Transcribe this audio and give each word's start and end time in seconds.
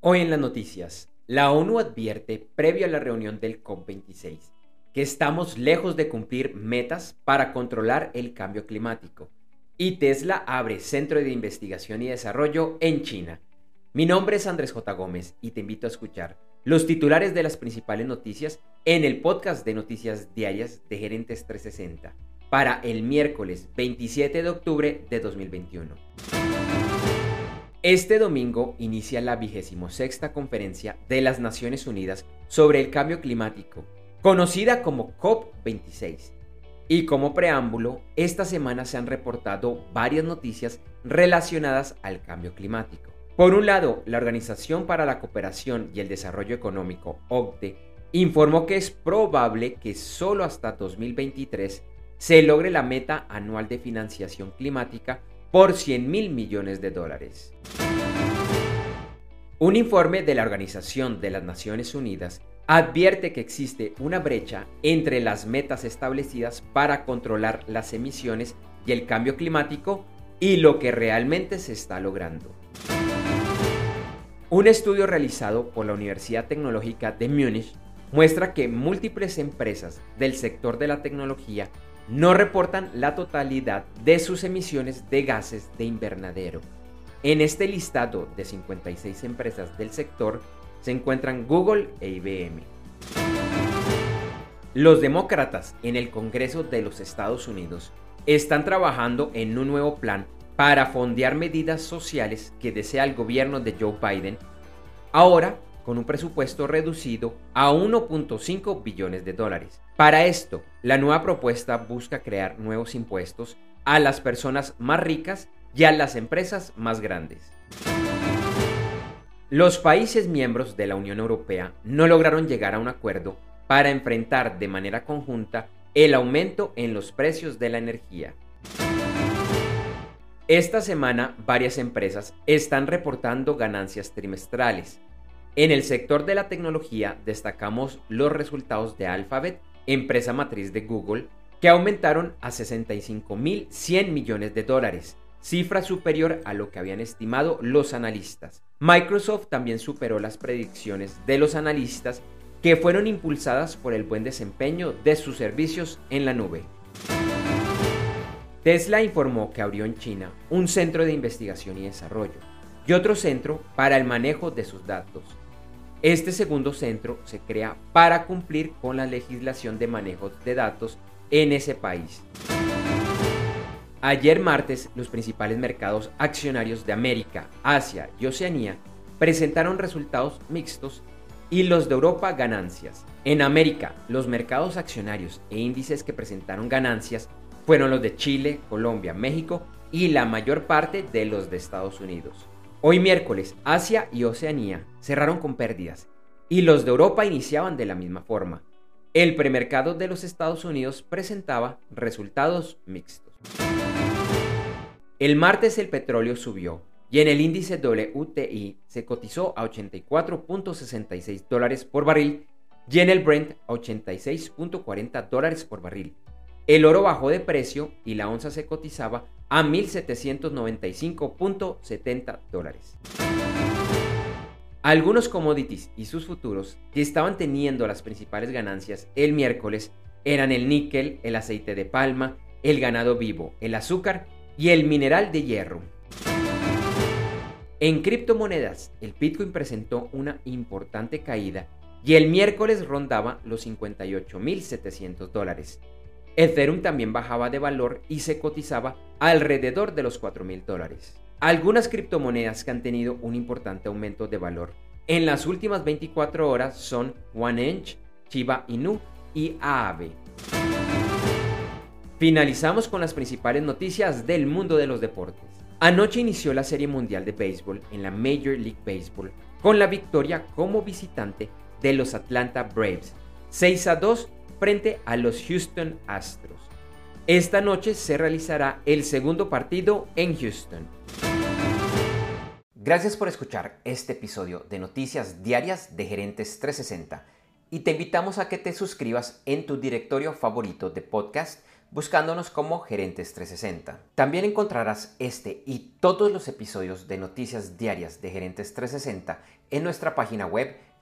Hoy 0.00 0.20
en 0.20 0.30
las 0.30 0.38
noticias, 0.38 1.08
la 1.26 1.50
ONU 1.50 1.80
advierte, 1.80 2.46
previo 2.54 2.86
a 2.86 2.88
la 2.88 3.00
reunión 3.00 3.40
del 3.40 3.64
COP26, 3.64 4.38
que 4.94 5.02
estamos 5.02 5.58
lejos 5.58 5.96
de 5.96 6.08
cumplir 6.08 6.54
metas 6.54 7.18
para 7.24 7.52
controlar 7.52 8.12
el 8.14 8.32
cambio 8.32 8.64
climático. 8.64 9.28
Y 9.76 9.96
Tesla 9.96 10.44
abre 10.46 10.78
centro 10.78 11.18
de 11.18 11.30
investigación 11.30 12.00
y 12.02 12.06
desarrollo 12.06 12.78
en 12.78 13.02
China. 13.02 13.40
Mi 13.92 14.06
nombre 14.06 14.36
es 14.36 14.46
Andrés 14.46 14.70
J. 14.70 14.92
Gómez 14.92 15.34
y 15.40 15.50
te 15.50 15.62
invito 15.62 15.88
a 15.88 15.90
escuchar 15.90 16.38
los 16.62 16.86
titulares 16.86 17.34
de 17.34 17.42
las 17.42 17.56
principales 17.56 18.06
noticias 18.06 18.60
en 18.84 19.04
el 19.04 19.20
podcast 19.20 19.66
de 19.66 19.74
noticias 19.74 20.32
diarias 20.32 20.80
de 20.88 20.98
Gerentes 20.98 21.44
360 21.44 22.14
para 22.50 22.80
el 22.84 23.02
miércoles 23.02 23.68
27 23.76 24.44
de 24.44 24.48
octubre 24.48 25.04
de 25.10 25.18
2021. 25.18 25.96
Este 27.84 28.18
domingo 28.18 28.74
inicia 28.80 29.20
la 29.20 29.36
vigésimo 29.36 29.88
sexta 29.88 30.32
conferencia 30.32 30.96
de 31.08 31.20
las 31.20 31.38
Naciones 31.38 31.86
Unidas 31.86 32.26
sobre 32.48 32.80
el 32.80 32.90
cambio 32.90 33.20
climático, 33.20 33.84
conocida 34.20 34.82
como 34.82 35.16
COP26. 35.16 36.32
Y 36.88 37.04
como 37.04 37.34
preámbulo, 37.34 38.00
esta 38.16 38.44
semana 38.44 38.84
se 38.84 38.96
han 38.96 39.06
reportado 39.06 39.86
varias 39.92 40.24
noticias 40.24 40.80
relacionadas 41.04 41.94
al 42.02 42.20
cambio 42.20 42.52
climático. 42.56 43.12
Por 43.36 43.54
un 43.54 43.66
lado, 43.66 44.02
la 44.06 44.18
Organización 44.18 44.84
para 44.84 45.06
la 45.06 45.20
Cooperación 45.20 45.92
y 45.94 46.00
el 46.00 46.08
Desarrollo 46.08 46.56
Económico, 46.56 47.20
OCDE, 47.28 47.76
informó 48.10 48.66
que 48.66 48.74
es 48.76 48.90
probable 48.90 49.74
que 49.74 49.94
solo 49.94 50.42
hasta 50.42 50.72
2023 50.72 51.84
se 52.16 52.42
logre 52.42 52.70
la 52.70 52.82
meta 52.82 53.26
anual 53.28 53.68
de 53.68 53.78
financiación 53.78 54.50
climática 54.58 55.20
por 55.50 55.72
100 55.72 56.10
mil 56.10 56.30
millones 56.30 56.80
de 56.82 56.90
dólares. 56.90 57.54
Un 59.58 59.76
informe 59.76 60.22
de 60.22 60.34
la 60.34 60.42
Organización 60.42 61.20
de 61.20 61.30
las 61.30 61.42
Naciones 61.42 61.94
Unidas 61.94 62.42
advierte 62.66 63.32
que 63.32 63.40
existe 63.40 63.94
una 63.98 64.18
brecha 64.18 64.66
entre 64.82 65.20
las 65.20 65.46
metas 65.46 65.84
establecidas 65.84 66.62
para 66.74 67.06
controlar 67.06 67.64
las 67.66 67.94
emisiones 67.94 68.56
y 68.84 68.92
el 68.92 69.06
cambio 69.06 69.36
climático 69.36 70.04
y 70.38 70.58
lo 70.58 70.78
que 70.78 70.92
realmente 70.92 71.58
se 71.58 71.72
está 71.72 71.98
logrando. 71.98 72.54
Un 74.50 74.66
estudio 74.66 75.06
realizado 75.06 75.70
por 75.70 75.86
la 75.86 75.94
Universidad 75.94 76.46
Tecnológica 76.46 77.12
de 77.12 77.28
Múnich 77.28 77.74
muestra 78.12 78.52
que 78.52 78.68
múltiples 78.68 79.38
empresas 79.38 80.00
del 80.18 80.34
sector 80.34 80.78
de 80.78 80.88
la 80.88 81.02
tecnología 81.02 81.68
no 82.08 82.34
reportan 82.34 82.90
la 82.94 83.14
totalidad 83.14 83.84
de 84.04 84.18
sus 84.18 84.44
emisiones 84.44 85.08
de 85.10 85.22
gases 85.22 85.70
de 85.76 85.84
invernadero. 85.84 86.60
En 87.22 87.40
este 87.40 87.68
listado 87.68 88.28
de 88.36 88.44
56 88.44 89.24
empresas 89.24 89.76
del 89.76 89.90
sector 89.90 90.40
se 90.80 90.92
encuentran 90.92 91.46
Google 91.46 91.88
e 92.00 92.08
IBM. 92.08 92.62
Los 94.74 95.00
demócratas 95.00 95.74
en 95.82 95.96
el 95.96 96.10
Congreso 96.10 96.62
de 96.62 96.82
los 96.82 97.00
Estados 97.00 97.48
Unidos 97.48 97.92
están 98.26 98.64
trabajando 98.64 99.30
en 99.34 99.58
un 99.58 99.68
nuevo 99.68 99.96
plan 99.96 100.26
para 100.56 100.86
fondear 100.86 101.34
medidas 101.34 101.82
sociales 101.82 102.52
que 102.60 102.72
desea 102.72 103.04
el 103.04 103.14
gobierno 103.14 103.60
de 103.60 103.74
Joe 103.78 103.94
Biden, 104.00 104.38
ahora 105.12 105.58
con 105.88 105.96
un 105.96 106.04
presupuesto 106.04 106.66
reducido 106.66 107.32
a 107.54 107.72
1.5 107.72 108.82
billones 108.82 109.24
de 109.24 109.32
dólares. 109.32 109.80
Para 109.96 110.26
esto, 110.26 110.62
la 110.82 110.98
nueva 110.98 111.22
propuesta 111.22 111.78
busca 111.78 112.18
crear 112.18 112.58
nuevos 112.58 112.94
impuestos 112.94 113.56
a 113.86 113.98
las 113.98 114.20
personas 114.20 114.74
más 114.78 115.00
ricas 115.00 115.48
y 115.74 115.84
a 115.84 115.92
las 115.92 116.14
empresas 116.14 116.74
más 116.76 117.00
grandes. 117.00 117.50
Los 119.48 119.78
países 119.78 120.28
miembros 120.28 120.76
de 120.76 120.88
la 120.88 120.94
Unión 120.94 121.20
Europea 121.20 121.72
no 121.84 122.06
lograron 122.06 122.48
llegar 122.48 122.74
a 122.74 122.80
un 122.80 122.88
acuerdo 122.88 123.38
para 123.66 123.88
enfrentar 123.88 124.58
de 124.58 124.68
manera 124.68 125.06
conjunta 125.06 125.68
el 125.94 126.12
aumento 126.12 126.74
en 126.76 126.92
los 126.92 127.12
precios 127.12 127.58
de 127.58 127.70
la 127.70 127.78
energía. 127.78 128.34
Esta 130.48 130.82
semana 130.82 131.34
varias 131.46 131.78
empresas 131.78 132.34
están 132.46 132.88
reportando 132.88 133.56
ganancias 133.56 134.12
trimestrales. 134.12 135.00
En 135.56 135.70
el 135.70 135.82
sector 135.82 136.24
de 136.24 136.34
la 136.34 136.48
tecnología 136.48 137.18
destacamos 137.24 138.00
los 138.08 138.30
resultados 138.30 138.96
de 138.96 139.06
Alphabet 139.06 139.60
empresa 139.88 140.34
matriz 140.34 140.72
de 140.74 140.82
Google, 140.82 141.28
que 141.60 141.68
aumentaron 141.68 142.34
a 142.40 142.50
65.100 142.50 144.10
millones 144.10 144.54
de 144.54 144.62
dólares, 144.62 145.16
cifra 145.40 145.82
superior 145.82 146.40
a 146.44 146.52
lo 146.52 146.70
que 146.70 146.78
habían 146.78 147.00
estimado 147.00 147.58
los 147.62 147.94
analistas. 147.94 148.62
Microsoft 148.80 149.46
también 149.48 149.78
superó 149.78 150.18
las 150.18 150.36
predicciones 150.36 151.18
de 151.26 151.38
los 151.38 151.54
analistas 151.54 152.22
que 152.62 152.76
fueron 152.76 153.06
impulsadas 153.06 153.76
por 153.76 153.94
el 153.94 154.04
buen 154.04 154.24
desempeño 154.24 154.92
de 154.92 155.16
sus 155.16 155.38
servicios 155.38 155.98
en 156.10 156.26
la 156.26 156.34
nube. 156.34 156.64
Tesla 158.62 159.02
informó 159.02 159.52
que 159.52 159.62
abrió 159.62 159.86
en 159.86 159.96
China 159.96 160.32
un 160.50 160.68
centro 160.68 161.06
de 161.06 161.12
investigación 161.12 161.78
y 161.78 161.84
desarrollo 161.84 162.57
y 162.88 162.94
otro 162.94 163.14
centro 163.14 163.62
para 163.76 163.98
el 163.98 164.04
manejo 164.04 164.50
de 164.50 164.64
sus 164.64 164.86
datos, 164.86 165.22
este 166.00 166.32
segundo 166.32 166.72
centro 166.72 167.18
se 167.24 167.38
crea 167.38 167.76
para 167.92 168.24
cumplir 168.24 168.72
con 168.80 168.96
la 168.96 169.04
legislación 169.04 169.78
de 169.78 169.86
manejo 169.86 170.30
de 170.44 170.54
datos 170.54 170.96
en 171.30 171.52
ese 171.52 171.74
país. 171.74 172.22
Ayer 174.00 174.40
martes, 174.40 174.88
los 174.94 175.08
principales 175.08 175.58
mercados 175.58 176.10
accionarios 176.16 176.86
de 176.86 176.94
América, 176.94 177.48
Asia 177.62 178.08
y 178.18 178.24
Oceanía 178.24 178.78
presentaron 179.18 179.78
resultados 179.78 180.40
mixtos 180.48 181.02
y 181.50 181.64
los 181.64 181.88
de 181.90 181.94
Europa 181.94 182.32
ganancias. 182.32 183.04
En 183.24 183.42
América, 183.42 183.96
los 184.08 184.28
mercados 184.28 184.78
accionarios 184.78 185.42
e 185.50 185.58
índices 185.58 186.02
que 186.02 186.14
presentaron 186.14 186.70
ganancias 186.70 187.28
fueron 187.66 187.90
los 187.90 188.00
de 188.00 188.16
Chile, 188.16 188.60
Colombia, 188.70 189.12
México 189.12 189.60
y 189.92 190.08
la 190.08 190.24
mayor 190.24 190.64
parte 190.66 191.02
de 191.02 191.26
los 191.26 191.50
de 191.50 191.58
Estados 191.58 192.00
Unidos. 192.00 192.46
Hoy 192.80 193.00
miércoles, 193.00 193.56
Asia 193.64 194.08
y 194.12 194.22
Oceanía 194.22 194.86
cerraron 195.00 195.38
con 195.38 195.56
pérdidas 195.56 196.06
y 196.48 196.60
los 196.60 196.84
de 196.84 196.92
Europa 196.92 197.24
iniciaban 197.24 197.76
de 197.76 197.86
la 197.86 197.96
misma 197.96 198.22
forma. 198.22 198.62
El 199.14 199.34
premercado 199.34 199.94
de 199.94 200.06
los 200.06 200.22
Estados 200.22 200.64
Unidos 200.64 201.02
presentaba 201.02 201.80
resultados 201.90 202.78
mixtos. 202.86 203.34
El 205.18 205.34
martes 205.34 205.76
el 205.78 205.88
petróleo 205.88 206.36
subió 206.36 206.82
y 207.10 207.18
en 207.18 207.26
el 207.26 207.40
índice 207.40 207.78
WTI 207.78 208.78
se 208.86 209.04
cotizó 209.04 209.54
a 209.56 209.68
84.66 209.68 211.48
dólares 211.50 211.84
por 211.84 212.04
barril 212.04 212.46
y 212.88 213.00
en 213.00 213.10
el 213.10 213.24
Brent 213.24 213.56
a 213.66 213.72
86.40 213.72 215.28
dólares 215.28 215.64
por 215.64 215.82
barril. 215.82 216.14
El 216.68 216.84
oro 216.84 217.02
bajó 217.02 217.30
de 217.30 217.40
precio 217.40 217.90
y 218.04 218.14
la 218.14 218.28
onza 218.28 218.50
se 218.50 218.66
cotizaba 218.66 219.24
a 219.48 219.62
1.795.70 219.62 222.40
dólares. 222.52 222.98
Algunos 224.82 225.30
commodities 225.30 225.90
y 225.96 226.04
sus 226.04 226.26
futuros 226.26 226.76
que 226.92 227.00
estaban 227.00 227.38
teniendo 227.38 227.86
las 227.86 228.02
principales 228.02 228.50
ganancias 228.50 229.08
el 229.16 229.32
miércoles 229.32 229.92
eran 230.26 230.52
el 230.52 230.68
níquel, 230.68 231.20
el 231.22 231.36
aceite 231.36 231.74
de 231.74 231.86
palma, 231.86 232.36
el 232.62 232.80
ganado 232.80 233.16
vivo, 233.16 233.54
el 233.62 233.74
azúcar 233.74 234.26
y 234.58 234.68
el 234.68 234.84
mineral 234.84 235.32
de 235.32 235.44
hierro. 235.44 235.80
En 237.80 238.02
criptomonedas, 238.02 238.92
el 239.00 239.14
Bitcoin 239.18 239.52
presentó 239.52 240.10
una 240.12 240.42
importante 240.44 241.20
caída 241.20 241.66
y 242.04 242.16
el 242.16 242.28
miércoles 242.28 242.86
rondaba 242.86 243.40
los 243.42 243.66
58.700 243.66 245.32
dólares. 245.32 245.80
Ethereum 246.38 246.82
también 246.82 247.12
bajaba 247.12 247.50
de 247.50 247.58
valor 247.58 248.00
y 248.08 248.20
se 248.20 248.38
cotizaba 248.38 248.94
alrededor 249.18 249.96
de 249.96 250.04
los 250.04 250.20
4 250.20 250.44
mil 250.44 250.64
dólares. 250.64 251.18
Algunas 251.40 251.88
criptomonedas 251.88 252.62
que 252.62 252.70
han 252.70 252.84
tenido 252.84 253.18
un 253.22 253.34
importante 253.34 253.88
aumento 253.88 254.28
de 254.28 254.38
valor 254.38 254.70
en 255.08 255.26
las 255.26 255.46
últimas 255.46 255.82
24 255.82 256.48
horas 256.48 256.76
son 256.76 257.12
OneInch, 257.34 257.98
Chiba 258.28 258.64
Inu 258.68 259.00
y 259.34 259.56
Aave. 259.60 260.12
Finalizamos 262.20 262.86
con 262.86 263.00
las 263.00 263.14
principales 263.14 263.64
noticias 263.64 264.24
del 264.24 264.46
mundo 264.46 264.76
de 264.76 264.86
los 264.86 265.00
deportes. 265.00 265.42
Anoche 265.80 266.20
inició 266.20 266.54
la 266.54 266.62
Serie 266.62 266.86
Mundial 266.86 267.24
de 267.24 267.32
Béisbol 267.32 267.80
en 267.90 268.04
la 268.04 268.12
Major 268.12 268.56
League 268.56 268.78
Baseball 268.86 269.32
con 269.60 269.80
la 269.80 269.88
victoria 269.88 270.46
como 270.54 270.82
visitante 270.82 271.48
de 271.82 271.94
los 271.94 272.14
Atlanta 272.14 272.62
Braves, 272.62 273.16
6 273.50 273.86
a 273.88 273.96
2 273.96 274.28
frente 274.58 275.00
a 275.04 275.16
los 275.16 275.42
Houston 275.46 275.98
Astros. 276.06 276.60
Esta 277.26 277.60
noche 277.60 277.94
se 277.94 278.16
realizará 278.16 278.80
el 278.86 279.04
segundo 279.04 279.50
partido 279.50 280.08
en 280.16 280.36
Houston. 280.36 280.86
Gracias 282.74 283.16
por 283.16 283.28
escuchar 283.28 283.80
este 283.84 284.14
episodio 284.14 284.64
de 284.70 284.78
Noticias 284.78 285.42
Diarias 285.42 285.96
de 285.96 286.06
Gerentes 286.06 286.58
360 286.58 287.26
y 287.70 287.80
te 287.80 287.90
invitamos 287.90 288.38
a 288.38 288.48
que 288.48 288.56
te 288.56 288.72
suscribas 288.72 289.42
en 289.44 289.66
tu 289.66 289.78
directorio 289.78 290.32
favorito 290.32 290.88
de 290.88 291.02
podcast 291.02 291.60
buscándonos 291.90 292.50
como 292.50 292.80
Gerentes 292.80 293.34
360. 293.34 294.00
También 294.14 294.44
encontrarás 294.44 295.16
este 295.18 295.62
y 295.66 295.94
todos 296.00 296.32
los 296.32 296.48
episodios 296.48 297.08
de 297.08 297.18
noticias 297.18 297.76
diarias 297.76 298.20
de 298.20 298.30
Gerentes 298.30 298.74
360 298.74 299.42
en 299.70 299.84
nuestra 299.84 300.14
página 300.14 300.46
web 300.46 300.76